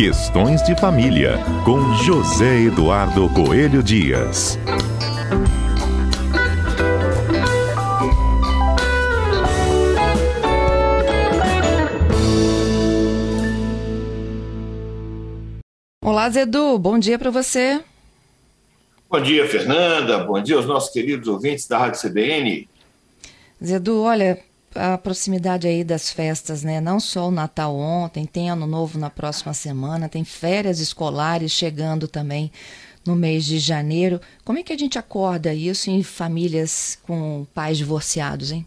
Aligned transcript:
Questões 0.00 0.62
de 0.62 0.74
Família, 0.80 1.34
com 1.62 1.92
José 1.92 2.62
Eduardo 2.62 3.28
Coelho 3.34 3.82
Dias. 3.82 4.58
Olá, 16.02 16.30
Zedu, 16.30 16.78
bom 16.78 16.98
dia 16.98 17.18
para 17.18 17.30
você. 17.30 17.84
Bom 19.10 19.20
dia, 19.20 19.46
Fernanda. 19.46 20.24
Bom 20.24 20.42
dia 20.42 20.56
aos 20.56 20.64
nossos 20.64 20.90
queridos 20.94 21.28
ouvintes 21.28 21.68
da 21.68 21.76
Rádio 21.76 22.00
CBN. 22.00 22.66
Zedu, 23.62 24.00
olha, 24.00 24.42
a 24.74 24.96
proximidade 24.96 25.66
aí 25.66 25.82
das 25.82 26.10
festas, 26.10 26.62
né? 26.62 26.80
Não 26.80 27.00
só 27.00 27.28
o 27.28 27.32
Natal 27.32 27.74
ontem, 27.76 28.26
tem 28.26 28.50
Ano 28.50 28.66
Novo 28.66 28.98
na 28.98 29.10
próxima 29.10 29.52
semana, 29.52 30.08
tem 30.08 30.24
férias 30.24 30.80
escolares 30.80 31.52
chegando 31.52 32.06
também 32.06 32.52
no 33.04 33.16
mês 33.16 33.44
de 33.44 33.58
janeiro. 33.58 34.20
Como 34.44 34.58
é 34.58 34.62
que 34.62 34.72
a 34.72 34.78
gente 34.78 34.98
acorda 34.98 35.52
isso 35.52 35.90
em 35.90 36.02
famílias 36.02 36.98
com 37.02 37.46
pais 37.54 37.78
divorciados, 37.78 38.52
hein? 38.52 38.66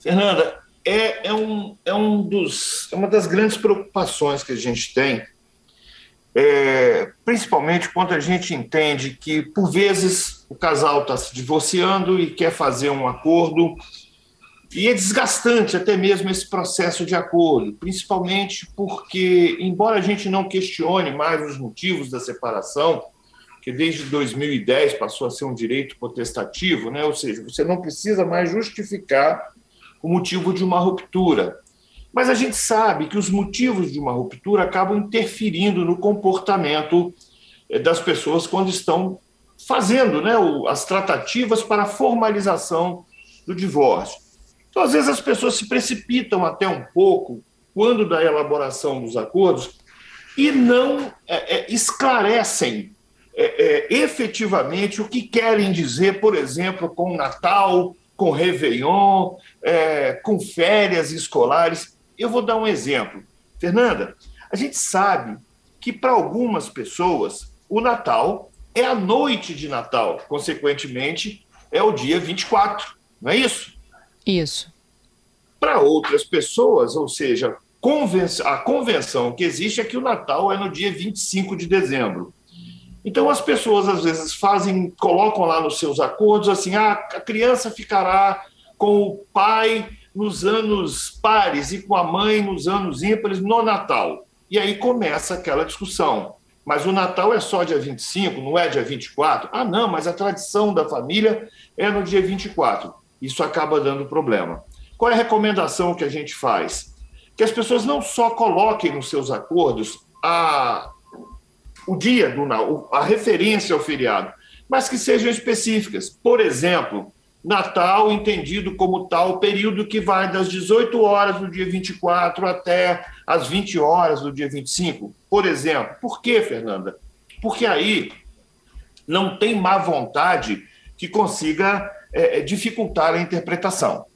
Fernanda, 0.00 0.58
é, 0.84 1.28
é, 1.28 1.34
um, 1.34 1.76
é, 1.84 1.94
um 1.94 2.22
dos, 2.22 2.88
é 2.92 2.96
uma 2.96 3.08
das 3.08 3.26
grandes 3.26 3.56
preocupações 3.56 4.44
que 4.44 4.52
a 4.52 4.56
gente 4.56 4.94
tem, 4.94 5.24
é, 6.34 7.10
principalmente 7.24 7.88
quando 7.88 8.12
a 8.12 8.20
gente 8.20 8.54
entende 8.54 9.16
que, 9.18 9.42
por 9.42 9.70
vezes, 9.70 10.44
o 10.48 10.54
casal 10.54 11.02
está 11.02 11.16
se 11.16 11.34
divorciando 11.34 12.20
e 12.20 12.30
quer 12.30 12.52
fazer 12.52 12.90
um 12.90 13.08
acordo 13.08 13.74
e 14.76 14.88
é 14.88 14.92
desgastante 14.92 15.74
até 15.74 15.96
mesmo 15.96 16.28
esse 16.28 16.50
processo 16.50 17.06
de 17.06 17.14
acordo, 17.14 17.72
principalmente 17.72 18.68
porque, 18.76 19.56
embora 19.58 19.96
a 19.96 20.02
gente 20.02 20.28
não 20.28 20.46
questione 20.46 21.12
mais 21.12 21.40
os 21.50 21.56
motivos 21.56 22.10
da 22.10 22.20
separação, 22.20 23.02
que 23.62 23.72
desde 23.72 24.02
2010 24.04 24.98
passou 24.98 25.26
a 25.26 25.30
ser 25.30 25.46
um 25.46 25.54
direito 25.54 25.96
potestativo, 25.98 26.90
né? 26.90 27.02
ou 27.04 27.14
seja, 27.14 27.42
você 27.42 27.64
não 27.64 27.80
precisa 27.80 28.26
mais 28.26 28.50
justificar 28.50 29.48
o 30.02 30.10
motivo 30.10 30.52
de 30.52 30.62
uma 30.62 30.78
ruptura. 30.78 31.58
Mas 32.12 32.28
a 32.28 32.34
gente 32.34 32.54
sabe 32.54 33.08
que 33.08 33.16
os 33.16 33.30
motivos 33.30 33.90
de 33.90 33.98
uma 33.98 34.12
ruptura 34.12 34.62
acabam 34.62 34.98
interferindo 34.98 35.86
no 35.86 35.96
comportamento 35.96 37.14
eh, 37.70 37.78
das 37.78 37.98
pessoas 37.98 38.46
quando 38.46 38.68
estão 38.68 39.18
fazendo 39.66 40.20
né, 40.20 40.34
as 40.68 40.84
tratativas 40.84 41.62
para 41.62 41.84
a 41.84 41.86
formalização 41.86 43.06
do 43.46 43.54
divórcio. 43.54 44.25
Então, 44.76 44.84
às 44.84 44.92
vezes, 44.92 45.08
as 45.08 45.22
pessoas 45.22 45.54
se 45.54 45.66
precipitam 45.66 46.44
até 46.44 46.68
um 46.68 46.84
pouco 46.92 47.42
quando 47.74 48.06
da 48.06 48.22
elaboração 48.22 49.00
dos 49.00 49.16
acordos 49.16 49.78
e 50.36 50.52
não 50.52 51.10
é, 51.26 51.60
é, 51.60 51.66
esclarecem 51.72 52.94
é, 53.34 53.44
é, 53.44 53.86
efetivamente 53.90 55.00
o 55.00 55.08
que 55.08 55.22
querem 55.22 55.72
dizer, 55.72 56.20
por 56.20 56.34
exemplo, 56.34 56.90
com 56.90 57.16
Natal, 57.16 57.96
com 58.18 58.30
Réveillon, 58.30 59.36
é, 59.62 60.12
com 60.12 60.38
férias 60.38 61.10
escolares. 61.10 61.96
Eu 62.18 62.28
vou 62.28 62.42
dar 62.42 62.56
um 62.56 62.66
exemplo. 62.66 63.24
Fernanda, 63.58 64.14
a 64.52 64.56
gente 64.56 64.76
sabe 64.76 65.38
que 65.80 65.90
para 65.90 66.10
algumas 66.10 66.68
pessoas 66.68 67.50
o 67.66 67.80
Natal 67.80 68.50
é 68.74 68.84
a 68.84 68.94
noite 68.94 69.54
de 69.54 69.68
Natal, 69.68 70.20
consequentemente, 70.28 71.46
é 71.72 71.82
o 71.82 71.92
dia 71.92 72.20
24, 72.20 72.94
não 73.22 73.32
é 73.32 73.38
isso? 73.38 73.75
Isso. 74.26 74.72
Para 75.60 75.80
outras 75.80 76.24
pessoas, 76.24 76.96
ou 76.96 77.08
seja, 77.08 77.56
a 78.44 78.56
convenção 78.56 79.32
que 79.32 79.44
existe 79.44 79.80
é 79.80 79.84
que 79.84 79.96
o 79.96 80.00
Natal 80.00 80.52
é 80.52 80.58
no 80.58 80.68
dia 80.68 80.92
25 80.92 81.54
de 81.54 81.66
dezembro. 81.66 82.34
Então 83.04 83.30
as 83.30 83.40
pessoas 83.40 83.88
às 83.88 84.02
vezes 84.02 84.34
fazem, 84.34 84.90
colocam 84.98 85.44
lá 85.44 85.60
nos 85.60 85.78
seus 85.78 86.00
acordos 86.00 86.48
assim: 86.48 86.74
ah, 86.74 86.92
a 86.92 87.20
criança 87.20 87.70
ficará 87.70 88.44
com 88.76 89.02
o 89.02 89.16
pai 89.32 89.88
nos 90.12 90.44
anos 90.44 91.10
pares 91.22 91.70
e 91.70 91.82
com 91.82 91.94
a 91.94 92.02
mãe 92.02 92.42
nos 92.42 92.66
anos 92.66 93.04
ímpares 93.04 93.40
no 93.40 93.62
Natal. 93.62 94.26
E 94.50 94.58
aí 94.58 94.76
começa 94.76 95.34
aquela 95.34 95.64
discussão. 95.64 96.34
Mas 96.64 96.84
o 96.84 96.90
Natal 96.90 97.32
é 97.32 97.38
só 97.38 97.62
dia 97.62 97.78
25, 97.78 98.40
não 98.40 98.58
é 98.58 98.66
dia 98.66 98.82
24? 98.82 99.48
Ah, 99.52 99.64
não, 99.64 99.86
mas 99.86 100.08
a 100.08 100.12
tradição 100.12 100.74
da 100.74 100.88
família 100.88 101.48
é 101.76 101.88
no 101.88 102.02
dia 102.02 102.20
24 102.20 102.92
isso 103.20 103.42
acaba 103.42 103.80
dando 103.80 104.06
problema. 104.06 104.64
Qual 104.96 105.10
é 105.10 105.14
a 105.14 105.18
recomendação 105.18 105.94
que 105.94 106.04
a 106.04 106.08
gente 106.08 106.34
faz? 106.34 106.94
Que 107.36 107.44
as 107.44 107.50
pessoas 107.50 107.84
não 107.84 108.00
só 108.00 108.30
coloquem 108.30 108.94
nos 108.94 109.10
seus 109.10 109.30
acordos 109.30 110.00
a, 110.24 110.90
o 111.86 111.96
dia 111.96 112.30
do 112.30 112.88
a 112.92 113.02
referência 113.02 113.74
ao 113.74 113.80
feriado, 113.80 114.32
mas 114.68 114.88
que 114.88 114.98
sejam 114.98 115.30
específicas. 115.30 116.08
Por 116.08 116.40
exemplo, 116.40 117.12
Natal 117.46 118.10
entendido 118.10 118.74
como 118.74 119.06
tal 119.06 119.38
período 119.38 119.86
que 119.86 120.00
vai 120.00 120.32
das 120.32 120.48
18 120.48 121.00
horas 121.00 121.38
do 121.38 121.48
dia 121.48 121.64
24 121.64 122.44
até 122.44 123.06
as 123.24 123.46
20 123.46 123.78
horas 123.78 124.20
do 124.20 124.32
dia 124.32 124.48
25, 124.48 125.14
por 125.30 125.46
exemplo. 125.46 125.94
Por 126.00 126.20
quê, 126.20 126.42
Fernanda? 126.42 126.96
Porque 127.40 127.64
aí 127.64 128.10
não 129.06 129.36
tem 129.36 129.54
má 129.54 129.78
vontade 129.78 130.64
que 130.96 131.06
consiga 131.06 131.88
é, 132.16 132.38
é, 132.38 132.40
dificultar 132.40 133.12
a 133.12 133.20
interpretação. 133.20 134.06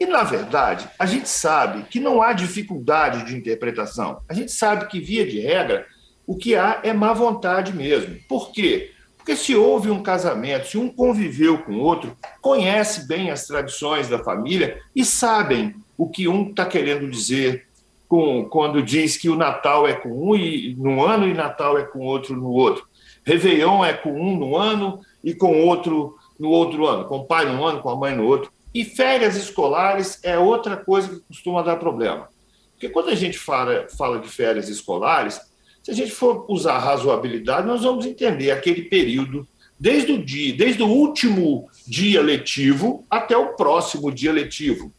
E, 0.00 0.04
na 0.04 0.24
verdade, 0.24 0.88
a 0.98 1.06
gente 1.06 1.28
sabe 1.28 1.84
que 1.84 2.00
não 2.00 2.20
há 2.20 2.32
dificuldade 2.32 3.24
de 3.24 3.36
interpretação. 3.36 4.20
A 4.28 4.34
gente 4.34 4.50
sabe 4.50 4.88
que, 4.88 4.98
via 4.98 5.24
de 5.24 5.38
regra, 5.38 5.86
o 6.26 6.36
que 6.36 6.56
há 6.56 6.80
é 6.82 6.92
má 6.92 7.12
vontade 7.12 7.72
mesmo. 7.72 8.16
Por 8.28 8.50
quê? 8.50 8.90
Porque 9.16 9.36
se 9.36 9.54
houve 9.54 9.90
um 9.90 10.02
casamento, 10.02 10.66
se 10.66 10.76
um 10.76 10.88
conviveu 10.88 11.58
com 11.58 11.74
o 11.74 11.80
outro, 11.80 12.16
conhece 12.42 13.06
bem 13.06 13.30
as 13.30 13.46
tradições 13.46 14.08
da 14.08 14.18
família 14.18 14.80
e 14.94 15.04
sabem 15.04 15.76
o 15.96 16.08
que 16.08 16.26
um 16.26 16.50
está 16.50 16.66
querendo 16.66 17.08
dizer 17.08 17.64
com, 18.08 18.44
quando 18.44 18.82
diz 18.82 19.16
que 19.16 19.28
o 19.28 19.36
Natal 19.36 19.86
é 19.86 19.94
com 19.94 20.30
um 20.30 20.34
e, 20.34 20.74
no 20.76 21.04
ano 21.04 21.28
e 21.28 21.32
Natal 21.34 21.78
é 21.78 21.84
com 21.84 22.00
outro 22.00 22.34
no 22.34 22.50
outro. 22.50 22.86
Réveillon 23.24 23.84
é 23.84 23.92
com 23.92 24.10
um 24.10 24.36
no 24.36 24.56
ano 24.56 25.00
e 25.22 25.32
com 25.32 25.64
outro 25.64 26.16
no 26.38 26.50
outro 26.50 26.86
ano, 26.86 27.04
com 27.04 27.18
o 27.18 27.24
pai 27.24 27.46
num 27.46 27.64
ano, 27.64 27.80
com 27.80 27.90
a 27.90 27.96
mãe 27.96 28.14
no 28.14 28.26
outro. 28.26 28.50
E 28.74 28.84
férias 28.84 29.36
escolares 29.36 30.18
é 30.22 30.38
outra 30.38 30.76
coisa 30.76 31.08
que 31.08 31.20
costuma 31.20 31.62
dar 31.62 31.76
problema. 31.76 32.28
Porque 32.72 32.88
quando 32.88 33.08
a 33.08 33.14
gente 33.14 33.38
fala, 33.38 33.86
fala 33.96 34.18
de 34.18 34.28
férias 34.28 34.68
escolares, 34.68 35.40
se 35.82 35.90
a 35.90 35.94
gente 35.94 36.10
for 36.10 36.44
usar 36.48 36.78
razoabilidade, 36.78 37.66
nós 37.66 37.82
vamos 37.82 38.04
entender 38.04 38.50
aquele 38.50 38.82
período 38.82 39.46
desde 39.78 40.12
o 40.12 40.24
dia, 40.24 40.54
desde 40.54 40.82
o 40.82 40.88
último 40.88 41.68
dia 41.86 42.20
letivo 42.20 43.04
até 43.10 43.36
o 43.36 43.54
próximo 43.54 44.12
dia 44.12 44.32
letivo. 44.32 44.92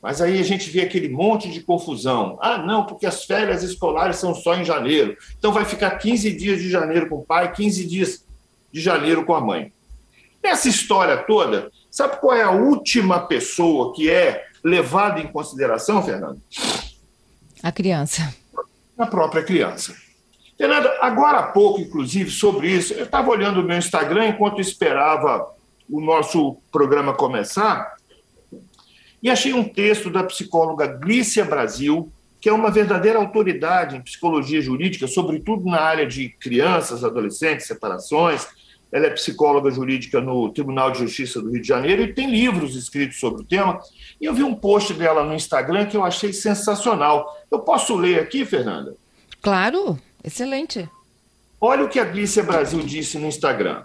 Mas 0.00 0.22
aí 0.22 0.40
a 0.40 0.42
gente 0.42 0.70
vê 0.70 0.80
aquele 0.80 1.08
monte 1.10 1.50
de 1.50 1.60
confusão. 1.60 2.38
Ah, 2.40 2.56
não, 2.56 2.86
porque 2.86 3.04
as 3.04 3.24
férias 3.24 3.62
escolares 3.62 4.16
são 4.16 4.34
só 4.34 4.54
em 4.54 4.64
janeiro. 4.64 5.16
Então 5.38 5.52
vai 5.52 5.64
ficar 5.66 5.90
15 5.90 6.32
dias 6.32 6.58
de 6.58 6.70
janeiro 6.70 7.08
com 7.08 7.16
o 7.16 7.24
pai, 7.24 7.52
15 7.52 7.86
dias 7.86 8.24
de 8.72 8.80
janeiro 8.80 9.26
com 9.26 9.34
a 9.34 9.40
mãe. 9.40 9.72
Nessa 10.42 10.68
história 10.68 11.16
toda, 11.18 11.70
sabe 11.90 12.18
qual 12.18 12.36
é 12.36 12.42
a 12.42 12.50
última 12.50 13.20
pessoa 13.20 13.92
que 13.94 14.10
é 14.10 14.46
levada 14.64 15.20
em 15.20 15.26
consideração, 15.26 16.02
Fernando? 16.02 16.40
A 17.62 17.70
criança. 17.70 18.34
A 18.98 19.06
própria 19.06 19.42
criança. 19.42 19.94
Fernanda, 20.56 20.98
agora 21.00 21.38
há 21.38 21.42
pouco, 21.44 21.80
inclusive, 21.80 22.30
sobre 22.30 22.70
isso, 22.70 22.92
eu 22.92 23.04
estava 23.04 23.30
olhando 23.30 23.60
o 23.60 23.64
meu 23.64 23.78
Instagram 23.78 24.28
enquanto 24.28 24.60
esperava 24.60 25.46
o 25.88 26.00
nosso 26.00 26.56
programa 26.70 27.14
começar 27.14 27.96
e 29.22 29.28
achei 29.28 29.52
um 29.52 29.64
texto 29.64 30.10
da 30.10 30.22
psicóloga 30.24 30.86
Glícia 30.86 31.44
Brasil, 31.44 32.10
que 32.40 32.48
é 32.48 32.52
uma 32.52 32.70
verdadeira 32.70 33.18
autoridade 33.18 33.96
em 33.96 34.00
psicologia 34.00 34.62
jurídica, 34.62 35.06
sobretudo 35.06 35.64
na 35.66 35.80
área 35.80 36.06
de 36.06 36.30
crianças, 36.30 37.04
adolescentes, 37.04 37.66
separações 37.66 38.46
ela 38.92 39.06
é 39.06 39.10
psicóloga 39.10 39.70
jurídica 39.70 40.20
no 40.20 40.50
Tribunal 40.50 40.90
de 40.90 40.98
Justiça 40.98 41.40
do 41.40 41.50
Rio 41.50 41.62
de 41.62 41.68
Janeiro 41.68 42.02
e 42.02 42.12
tem 42.12 42.30
livros 42.30 42.74
escritos 42.74 43.20
sobre 43.20 43.42
o 43.42 43.44
tema. 43.44 43.80
E 44.20 44.24
eu 44.24 44.34
vi 44.34 44.42
um 44.42 44.54
post 44.54 44.92
dela 44.94 45.22
no 45.22 45.34
Instagram 45.34 45.86
que 45.86 45.96
eu 45.96 46.04
achei 46.04 46.32
sensacional. 46.32 47.38
Eu 47.50 47.60
posso 47.60 47.94
ler 47.94 48.20
aqui, 48.20 48.44
Fernanda? 48.44 48.94
Claro, 49.40 49.98
excelente. 50.24 50.88
Olha 51.60 51.84
o 51.84 51.88
que 51.88 52.00
a 52.00 52.04
Glícia 52.04 52.42
Brasil 52.42 52.80
disse 52.80 53.18
no 53.18 53.26
Instagram. 53.26 53.84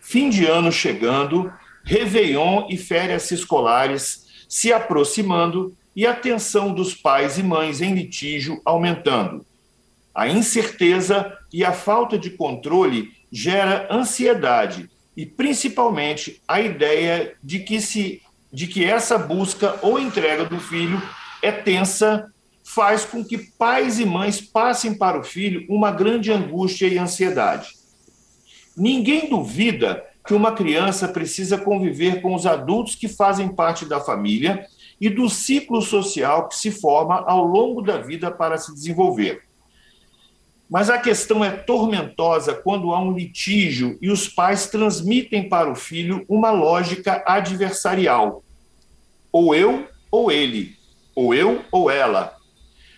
Fim 0.00 0.28
de 0.28 0.44
ano 0.44 0.70
chegando, 0.70 1.50
Réveillon 1.82 2.66
e 2.68 2.76
férias 2.76 3.30
escolares 3.30 4.24
se 4.48 4.72
aproximando 4.72 5.74
e 5.96 6.06
a 6.06 6.14
tensão 6.14 6.72
dos 6.72 6.94
pais 6.94 7.38
e 7.38 7.42
mães 7.42 7.80
em 7.80 7.94
litígio 7.94 8.60
aumentando. 8.64 9.46
A 10.14 10.28
incerteza 10.28 11.36
e 11.52 11.64
a 11.64 11.72
falta 11.72 12.18
de 12.18 12.30
controle 12.30 13.12
gera 13.34 13.88
ansiedade 13.90 14.88
e 15.16 15.26
principalmente 15.26 16.40
a 16.46 16.60
ideia 16.60 17.34
de 17.42 17.58
que 17.58 17.80
se 17.80 18.22
de 18.52 18.68
que 18.68 18.84
essa 18.84 19.18
busca 19.18 19.76
ou 19.82 19.98
entrega 19.98 20.44
do 20.44 20.60
filho 20.60 21.02
é 21.42 21.50
tensa 21.50 22.32
faz 22.62 23.04
com 23.04 23.24
que 23.24 23.36
pais 23.36 23.98
e 23.98 24.06
mães 24.06 24.40
passem 24.40 24.96
para 24.96 25.18
o 25.18 25.24
filho 25.24 25.66
uma 25.68 25.90
grande 25.90 26.30
angústia 26.30 26.86
e 26.86 26.96
ansiedade. 26.96 27.70
Ninguém 28.76 29.28
duvida 29.28 30.04
que 30.24 30.32
uma 30.32 30.52
criança 30.52 31.08
precisa 31.08 31.58
conviver 31.58 32.22
com 32.22 32.32
os 32.32 32.46
adultos 32.46 32.94
que 32.94 33.08
fazem 33.08 33.48
parte 33.48 33.84
da 33.84 33.98
família 33.98 34.64
e 35.00 35.10
do 35.10 35.28
ciclo 35.28 35.82
social 35.82 36.48
que 36.48 36.56
se 36.56 36.70
forma 36.70 37.24
ao 37.26 37.44
longo 37.44 37.82
da 37.82 37.98
vida 37.98 38.30
para 38.30 38.56
se 38.56 38.72
desenvolver. 38.72 39.42
Mas 40.74 40.90
a 40.90 40.98
questão 40.98 41.44
é 41.44 41.52
tormentosa 41.52 42.52
quando 42.52 42.92
há 42.92 43.00
um 43.00 43.12
litígio 43.12 43.96
e 44.02 44.10
os 44.10 44.28
pais 44.28 44.66
transmitem 44.66 45.48
para 45.48 45.70
o 45.70 45.76
filho 45.76 46.24
uma 46.28 46.50
lógica 46.50 47.22
adversarial. 47.24 48.42
Ou 49.30 49.54
eu 49.54 49.86
ou 50.10 50.32
ele, 50.32 50.74
ou 51.14 51.32
eu 51.32 51.64
ou 51.70 51.88
ela. 51.88 52.36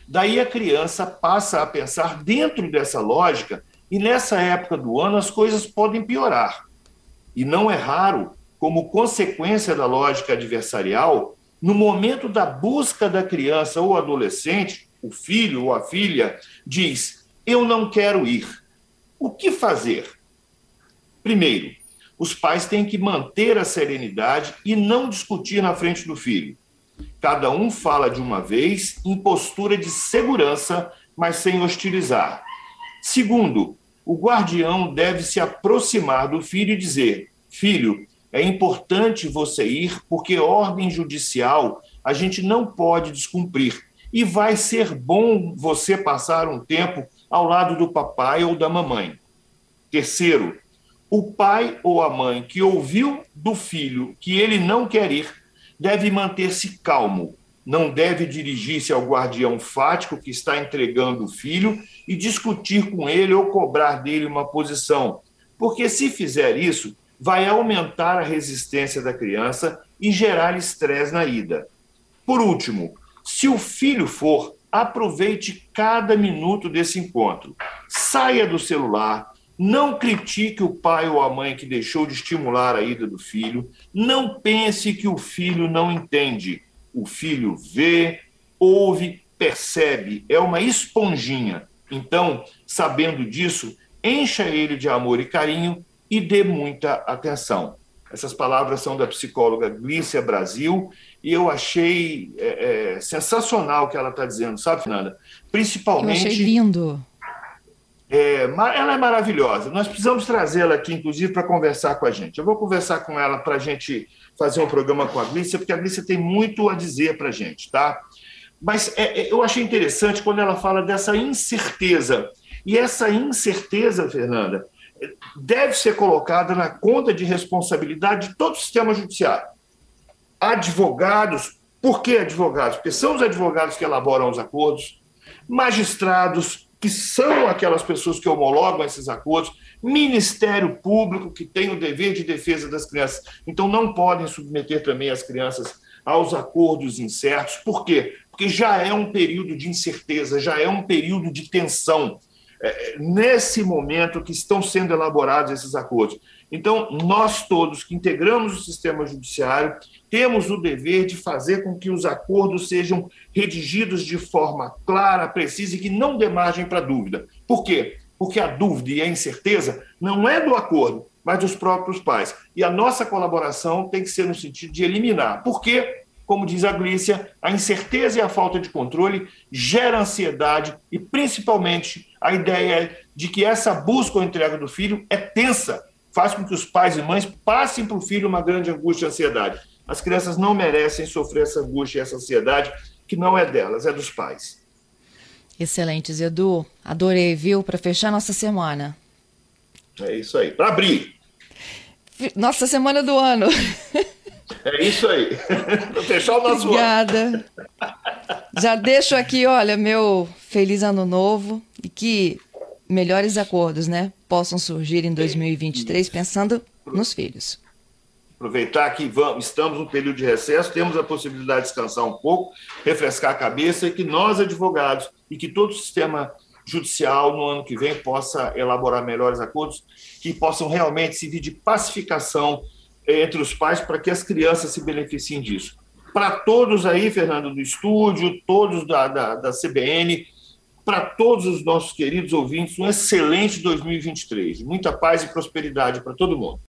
Daí 0.09 0.41
a 0.41 0.47
criança 0.47 1.05
passa 1.05 1.61
a 1.61 1.67
pensar 1.67 2.25
dentro 2.25 2.71
dessa 2.71 2.99
lógica 2.99 3.63
e 3.91 3.99
nessa 3.99 4.41
época 4.41 4.79
do 4.79 4.99
ano 4.99 5.19
as 5.19 5.31
coisas 5.31 5.67
podem 5.67 6.03
piorar. 6.03 6.65
E 7.37 7.45
não 7.45 7.71
é 7.71 7.77
raro, 7.77 8.31
como 8.59 8.89
consequência 8.89 9.75
da 9.75 9.85
lógica 9.85 10.33
adversarial, 10.33 11.37
no 11.61 11.75
momento 11.75 12.27
da 12.27 12.47
busca 12.47 13.07
da 13.07 13.23
criança 13.23 13.83
ou 13.83 13.99
adolescente, 13.99 14.89
o 15.03 15.11
filho 15.11 15.65
ou 15.65 15.75
a 15.75 15.83
filha 15.83 16.41
diz: 16.67 17.26
Eu 17.47 17.65
não 17.65 17.89
quero 17.89 18.27
ir. 18.27 18.47
O 19.21 19.31
que 19.31 19.53
fazer? 19.53 20.19
Primeiro, 21.23 21.75
os 22.19 22.35
pais 22.35 22.67
têm 22.67 22.85
que 22.85 22.99
manter 22.99 23.57
a 23.57 23.65
serenidade 23.65 24.53
e 24.65 24.75
não 24.75 25.09
discutir 25.09 25.63
na 25.63 25.75
frente 25.75 26.07
do 26.07 26.17
filho. 26.17 26.59
Cada 27.21 27.51
um 27.51 27.71
fala 27.71 28.11
de 28.11 28.21
uma 28.21 28.41
vez, 28.41 29.01
em 29.05 29.17
postura 29.17 29.77
de 29.77 29.89
segurança, 29.89 30.91
mas 31.17 31.37
sem 31.37 31.63
hostilizar. 31.63 32.45
Segundo, 33.01 33.77
o 34.05 34.17
guardião 34.17 34.93
deve 34.93 35.23
se 35.23 35.39
aproximar 35.39 36.29
do 36.29 36.43
filho 36.43 36.73
e 36.73 36.77
dizer: 36.77 37.31
Filho, 37.49 38.07
é 38.33 38.43
importante 38.43 39.29
você 39.29 39.67
ir, 39.67 40.01
porque 40.09 40.39
ordem 40.39 40.91
judicial 40.91 41.81
a 42.05 42.13
gente 42.13 42.43
não 42.43 42.67
pode 42.67 43.13
descumprir. 43.13 43.87
E 44.13 44.25
vai 44.25 44.57
ser 44.57 44.95
bom 44.95 45.55
você 45.57 45.97
passar 45.97 46.49
um 46.49 46.61
tempo 46.61 47.07
ao 47.31 47.45
lado 47.45 47.77
do 47.77 47.93
papai 47.93 48.45
ou 48.45 48.57
da 48.57 48.69
mamãe. 48.69 49.19
Terceiro, 49.91 50.59
o 51.09 51.33
pai 51.33 51.79
ou 51.83 52.03
a 52.03 52.11
mãe 52.11 52.43
que 52.43 52.63
ouviu 52.63 53.23
do 53.35 53.55
filho 53.55 54.17
que 54.21 54.39
ele 54.39 54.59
não 54.59 54.87
quer 54.89 55.13
ir, 55.13 55.33
deve 55.79 56.11
manter-se 56.11 56.79
calmo, 56.79 57.37
não 57.65 57.91
deve 57.91 58.27
dirigir-se 58.27 58.93
ao 58.93 59.07
guardião 59.07 59.59
fático 59.59 60.21
que 60.21 60.31
está 60.31 60.59
entregando 60.59 61.25
o 61.25 61.29
filho 61.29 61.81
e 62.07 62.17
discutir 62.17 62.91
com 62.91 63.09
ele 63.09 63.35
ou 63.35 63.47
cobrar 63.47 64.03
dele 64.03 64.27
uma 64.27 64.47
posição, 64.47 65.21
porque 65.59 65.89
se 65.89 66.11
fizer 66.11 66.57
isso, 66.57 66.97
vai 67.19 67.47
aumentar 67.47 68.19
a 68.19 68.25
resistência 68.25 69.01
da 69.03 69.13
criança 69.13 69.81
e 70.01 70.11
gerar 70.11 70.57
estresse 70.57 71.13
na 71.13 71.25
ida. 71.25 71.67
Por 72.25 72.41
último, 72.41 72.95
se 73.25 73.49
o 73.49 73.59
filho 73.59 74.07
for, 74.07 74.56
aproveite 74.83 75.69
cada 75.73 76.17
minuto 76.17 76.69
desse 76.69 76.99
encontro. 76.99 77.57
Saia 77.89 78.47
do 78.47 78.59
celular, 78.59 79.33
não 79.59 79.99
critique 79.99 80.63
o 80.63 80.75
pai 80.75 81.09
ou 81.09 81.23
a 81.23 81.33
mãe 81.33 81.57
que 81.57 81.65
deixou 81.65 82.07
de 82.07 82.13
estimular 82.13 82.77
a 82.77 82.83
ida 82.83 83.07
do 83.07 83.19
filho. 83.19 83.71
Não 83.93 84.41
pense 84.41 84.93
que 84.93 85.09
o 85.09 85.17
filho 85.17 85.69
não 85.69 85.91
entende. 85.91 86.63
O 86.93 87.07
filho 87.07 87.57
vê, 87.57 88.21
ouve, 88.59 89.23
percebe, 89.39 90.25
é 90.29 90.39
uma 90.39 90.61
esponjinha. 90.61 91.69
Então, 91.91 92.45
sabendo 92.67 93.25
disso, 93.25 93.77
encha 94.03 94.45
ele 94.45 94.77
de 94.77 94.89
amor 94.89 95.21
e 95.21 95.25
carinho 95.25 95.85
e 96.11 96.21
dê 96.21 96.45
muita 96.45 96.95
atenção. 97.07 97.77
Essas 98.13 98.33
palavras 98.33 98.81
são 98.81 98.97
da 98.97 99.07
psicóloga 99.07 99.69
Glícia 99.69 100.23
Brasil 100.23 100.91
e 101.27 101.33
eu 101.33 101.51
achei 101.51 102.33
é, 102.39 102.95
é, 102.95 103.01
sensacional 103.01 103.87
o 103.87 103.89
que 103.89 103.97
ela 103.97 104.11
está 104.11 104.25
dizendo, 104.25 104.57
sabe, 104.59 104.85
Fernanda? 104.85 105.19
Principalmente. 105.51 106.25
Eu 106.25 106.31
achei 106.31 106.45
lindo. 106.45 107.05
É, 108.09 108.45
ela 108.45 108.95
é 108.95 108.97
maravilhosa. 108.97 109.69
Nós 109.69 109.89
precisamos 109.89 110.25
trazê-la 110.25 110.77
aqui, 110.77 110.95
inclusive, 110.95 111.33
para 111.33 111.43
conversar 111.43 111.97
com 111.97 112.07
a 112.07 112.13
gente. 112.13 112.39
Eu 112.39 112.45
vou 112.45 112.55
conversar 112.55 113.01
com 113.01 113.19
ela 113.19 113.39
para 113.39 113.57
a 113.57 113.59
gente 113.59 114.07
fazer 114.39 114.63
um 114.63 114.69
programa 114.69 115.09
com 115.09 115.19
a 115.19 115.25
Glícia, 115.25 115.59
porque 115.59 115.73
a 115.73 115.77
Glícia 115.77 116.07
tem 116.07 116.17
muito 116.17 116.69
a 116.69 116.77
dizer 116.77 117.19
para 117.19 117.31
a 117.31 117.33
gente, 117.33 117.73
tá? 117.73 118.01
Mas 118.63 118.97
é, 118.97 119.23
é, 119.23 119.33
eu 119.33 119.43
achei 119.43 119.65
interessante 119.65 120.23
quando 120.23 120.41
ela 120.41 120.55
fala 120.55 120.81
dessa 120.81 121.17
incerteza. 121.17 122.31
E 122.65 122.79
essa 122.79 123.11
incerteza, 123.11 124.09
Fernanda, 124.09 124.65
deve 125.41 125.73
ser 125.73 125.97
colocada 125.97 126.55
na 126.55 126.69
conta 126.69 127.13
de 127.13 127.25
responsabilidade 127.25 128.29
de 128.29 128.37
todo 128.37 128.53
o 128.53 128.59
sistema 128.59 128.95
judiciário. 128.95 129.56
Advogados, 130.41 131.61
por 131.81 132.03
que 132.03 132.19
advogados? 132.19 132.77
Porque 132.77 132.91
são 132.91 133.17
os 133.17 133.23
advogados 133.23 133.77
que 133.77 133.85
elaboram 133.85 134.31
os 134.31 134.39
acordos, 134.39 135.03
magistrados, 135.49 136.69
que 136.81 136.89
são 136.89 137.47
aquelas 137.47 137.83
pessoas 137.83 138.21
que 138.21 138.29
homologam 138.29 138.85
esses 138.85 139.09
acordos, 139.09 139.53
Ministério 139.83 140.77
Público, 140.77 141.33
que 141.33 141.45
tem 141.45 141.71
o 141.71 141.81
dever 141.81 142.13
de 142.13 142.25
defesa 142.25 142.69
das 142.69 142.87
crianças. 142.87 143.23
Então, 143.47 143.67
não 143.69 143.95
podem 143.95 144.27
submeter 144.27 144.83
também 144.83 145.11
as 145.11 145.23
crianças 145.23 145.81
aos 146.05 146.33
acordos 146.35 147.01
incertos. 147.01 147.57
Por 147.65 147.85
quê? 147.85 148.15
Porque 148.31 148.49
já 148.49 148.77
é 148.77 148.93
um 148.93 149.11
período 149.11 149.57
de 149.57 149.69
incerteza, 149.69 150.39
já 150.39 150.61
é 150.61 150.69
um 150.69 150.83
período 150.83 151.33
de 151.33 151.51
tensão 151.51 152.21
é, 152.63 152.97
nesse 152.99 153.63
momento 153.63 154.23
que 154.23 154.33
estão 154.33 154.63
sendo 154.63 154.95
elaborados 154.95 155.53
esses 155.53 155.75
acordos. 155.75 156.19
Então, 156.51 156.91
nós 156.93 157.47
todos 157.49 157.83
que 157.83 157.95
integramos 157.95 158.57
o 158.57 158.63
sistema 158.63 159.05
judiciário 159.07 159.77
temos 160.09 160.51
o 160.51 160.57
dever 160.57 161.05
de 161.05 161.17
fazer 161.17 161.65
com 161.65 161.77
que 161.77 161.91
os 161.91 162.05
acordos 162.05 162.69
sejam 162.69 163.11
redigidos 163.35 164.05
de 164.05 164.17
forma 164.17 164.75
clara, 164.87 165.29
precisa 165.29 165.75
e 165.75 165.79
que 165.79 165.91
não 165.91 166.17
dê 166.17 166.29
margem 166.29 166.67
para 166.67 166.81
dúvida. 166.81 167.27
Por 167.47 167.65
quê? 167.65 167.99
Porque 168.19 168.39
a 168.39 168.47
dúvida 168.47 168.91
e 168.91 169.03
a 169.03 169.07
incerteza 169.07 169.85
não 170.01 170.29
é 170.29 170.41
do 170.41 170.55
acordo, 170.55 171.07
mas 171.25 171.41
dos 171.41 171.57
próprios 171.57 171.99
pais. 171.99 172.35
E 172.55 172.63
a 172.63 172.71
nossa 172.71 173.05
colaboração 173.05 173.89
tem 173.89 174.03
que 174.03 174.09
ser 174.09 174.27
no 174.27 174.35
sentido 174.35 174.73
de 174.73 174.85
eliminar. 174.85 175.43
Por 175.43 175.61
quê? 175.61 176.05
como 176.27 176.45
diz 176.45 176.65
a 176.65 176.73
Glícia, 176.73 177.31
a 177.41 177.53
incerteza 177.53 178.19
e 178.19 178.21
a 178.21 178.29
falta 178.29 178.59
de 178.59 178.69
controle 178.69 179.29
gera 179.51 180.01
ansiedade 180.01 180.77
e, 180.91 180.99
principalmente, 180.99 182.13
a 182.21 182.35
ideia 182.35 182.99
de 183.15 183.29
que 183.29 183.45
essa 183.45 183.73
busca 183.73 184.19
ou 184.19 184.25
entrega 184.25 184.59
do 184.59 184.67
filho 184.67 185.07
é 185.09 185.17
tensa, 185.17 185.85
faz 186.17 186.33
com 186.33 186.47
que 186.47 186.55
os 186.55 186.65
pais 186.65 186.97
e 186.97 187.03
mães 187.03 187.27
passem 187.45 187.85
para 187.85 187.99
o 187.99 188.01
filho 188.01 188.27
uma 188.27 188.41
grande 188.41 188.71
angústia 188.71 189.05
e 189.05 189.09
ansiedade. 189.09 189.61
As 189.87 190.01
crianças 190.01 190.39
não 190.39 190.55
merecem 190.55 191.05
sofrer 191.05 191.43
essa 191.43 191.61
angústia 191.61 191.99
e 191.99 192.01
essa 192.01 192.17
ansiedade, 192.17 192.73
que 193.07 193.17
não 193.17 193.37
é 193.37 193.45
delas, 193.45 193.85
é 193.85 193.93
dos 193.93 194.09
pais. 194.09 194.59
Excelente, 195.61 196.13
Edu. 196.23 196.65
Adorei, 196.83 197.35
viu? 197.35 197.63
Para 197.63 197.77
fechar 197.77 198.11
nossa 198.11 198.33
semana. 198.33 198.97
É 200.01 200.17
isso 200.17 200.39
aí. 200.39 200.53
Para 200.53 200.69
abrir. 200.69 201.17
Nossa 202.35 202.67
semana 202.67 203.03
do 203.03 203.19
ano. 203.19 203.49
É 204.65 204.83
isso 204.83 205.07
aí. 205.09 205.37
Vou 205.93 206.03
fechar 206.03 206.39
o 206.39 206.43
nosso 206.43 206.67
Obrigada. 206.67 207.19
Ano. 207.19 207.45
Já 208.59 208.75
deixo 208.75 209.15
aqui, 209.15 209.45
olha, 209.45 209.77
meu 209.77 210.27
feliz 210.49 210.83
ano 210.83 211.05
novo 211.05 211.63
e 211.85 211.91
que 211.91 212.41
melhores 212.89 213.37
acordos, 213.37 213.89
né, 213.89 214.13
possam 214.29 214.59
surgir 214.59 215.05
em 215.05 215.13
2023 215.13 216.09
pensando 216.09 216.63
nos 216.87 217.13
filhos. 217.13 217.59
Aproveitar 218.37 218.91
que 218.91 219.07
vamos, 219.09 219.47
estamos 219.47 219.79
no 219.79 219.87
período 219.87 220.17
de 220.17 220.25
recesso, 220.25 220.71
temos 220.71 220.97
a 220.97 221.03
possibilidade 221.03 221.63
de 221.63 221.67
descansar 221.69 222.05
um 222.05 222.13
pouco, 222.13 222.53
refrescar 222.85 223.31
a 223.31 223.35
cabeça 223.35 223.87
e 223.87 223.93
que 223.93 224.05
nós, 224.05 224.39
advogados, 224.39 225.09
e 225.31 225.37
que 225.37 225.49
todo 225.49 225.71
o 225.71 225.75
sistema 225.75 226.31
judicial 226.67 227.35
no 227.35 227.47
ano 227.47 227.65
que 227.65 227.77
vem 227.79 227.95
possa 227.95 228.53
elaborar 228.57 229.05
melhores 229.05 229.41
acordos 229.41 229.85
que 230.21 230.35
possam 230.35 230.69
realmente 230.69 231.17
servir 231.17 231.41
de 231.41 231.51
pacificação 231.51 232.63
entre 233.07 233.41
os 233.41 233.55
pais 233.55 233.81
para 233.81 233.99
que 233.99 234.11
as 234.11 234.23
crianças 234.23 234.73
se 234.73 234.85
beneficiem 234.85 235.41
disso. 235.41 235.77
Para 236.13 236.33
todos 236.33 236.85
aí, 236.85 237.11
Fernando, 237.11 237.55
do 237.55 237.61
estúdio, 237.61 238.41
todos 238.47 238.87
da, 238.87 239.07
da, 239.07 239.35
da 239.37 239.51
CBN, 239.53 240.27
para 240.87 241.01
todos 241.01 241.47
os 241.47 241.65
nossos 241.65 241.93
queridos 241.93 242.33
ouvintes, 242.33 242.79
um 242.79 242.87
excelente 242.87 243.61
2023. 243.61 244.63
Muita 244.63 244.97
paz 244.97 245.25
e 245.25 245.33
prosperidade 245.33 246.01
para 246.01 246.15
todo 246.15 246.39
mundo. 246.39 246.61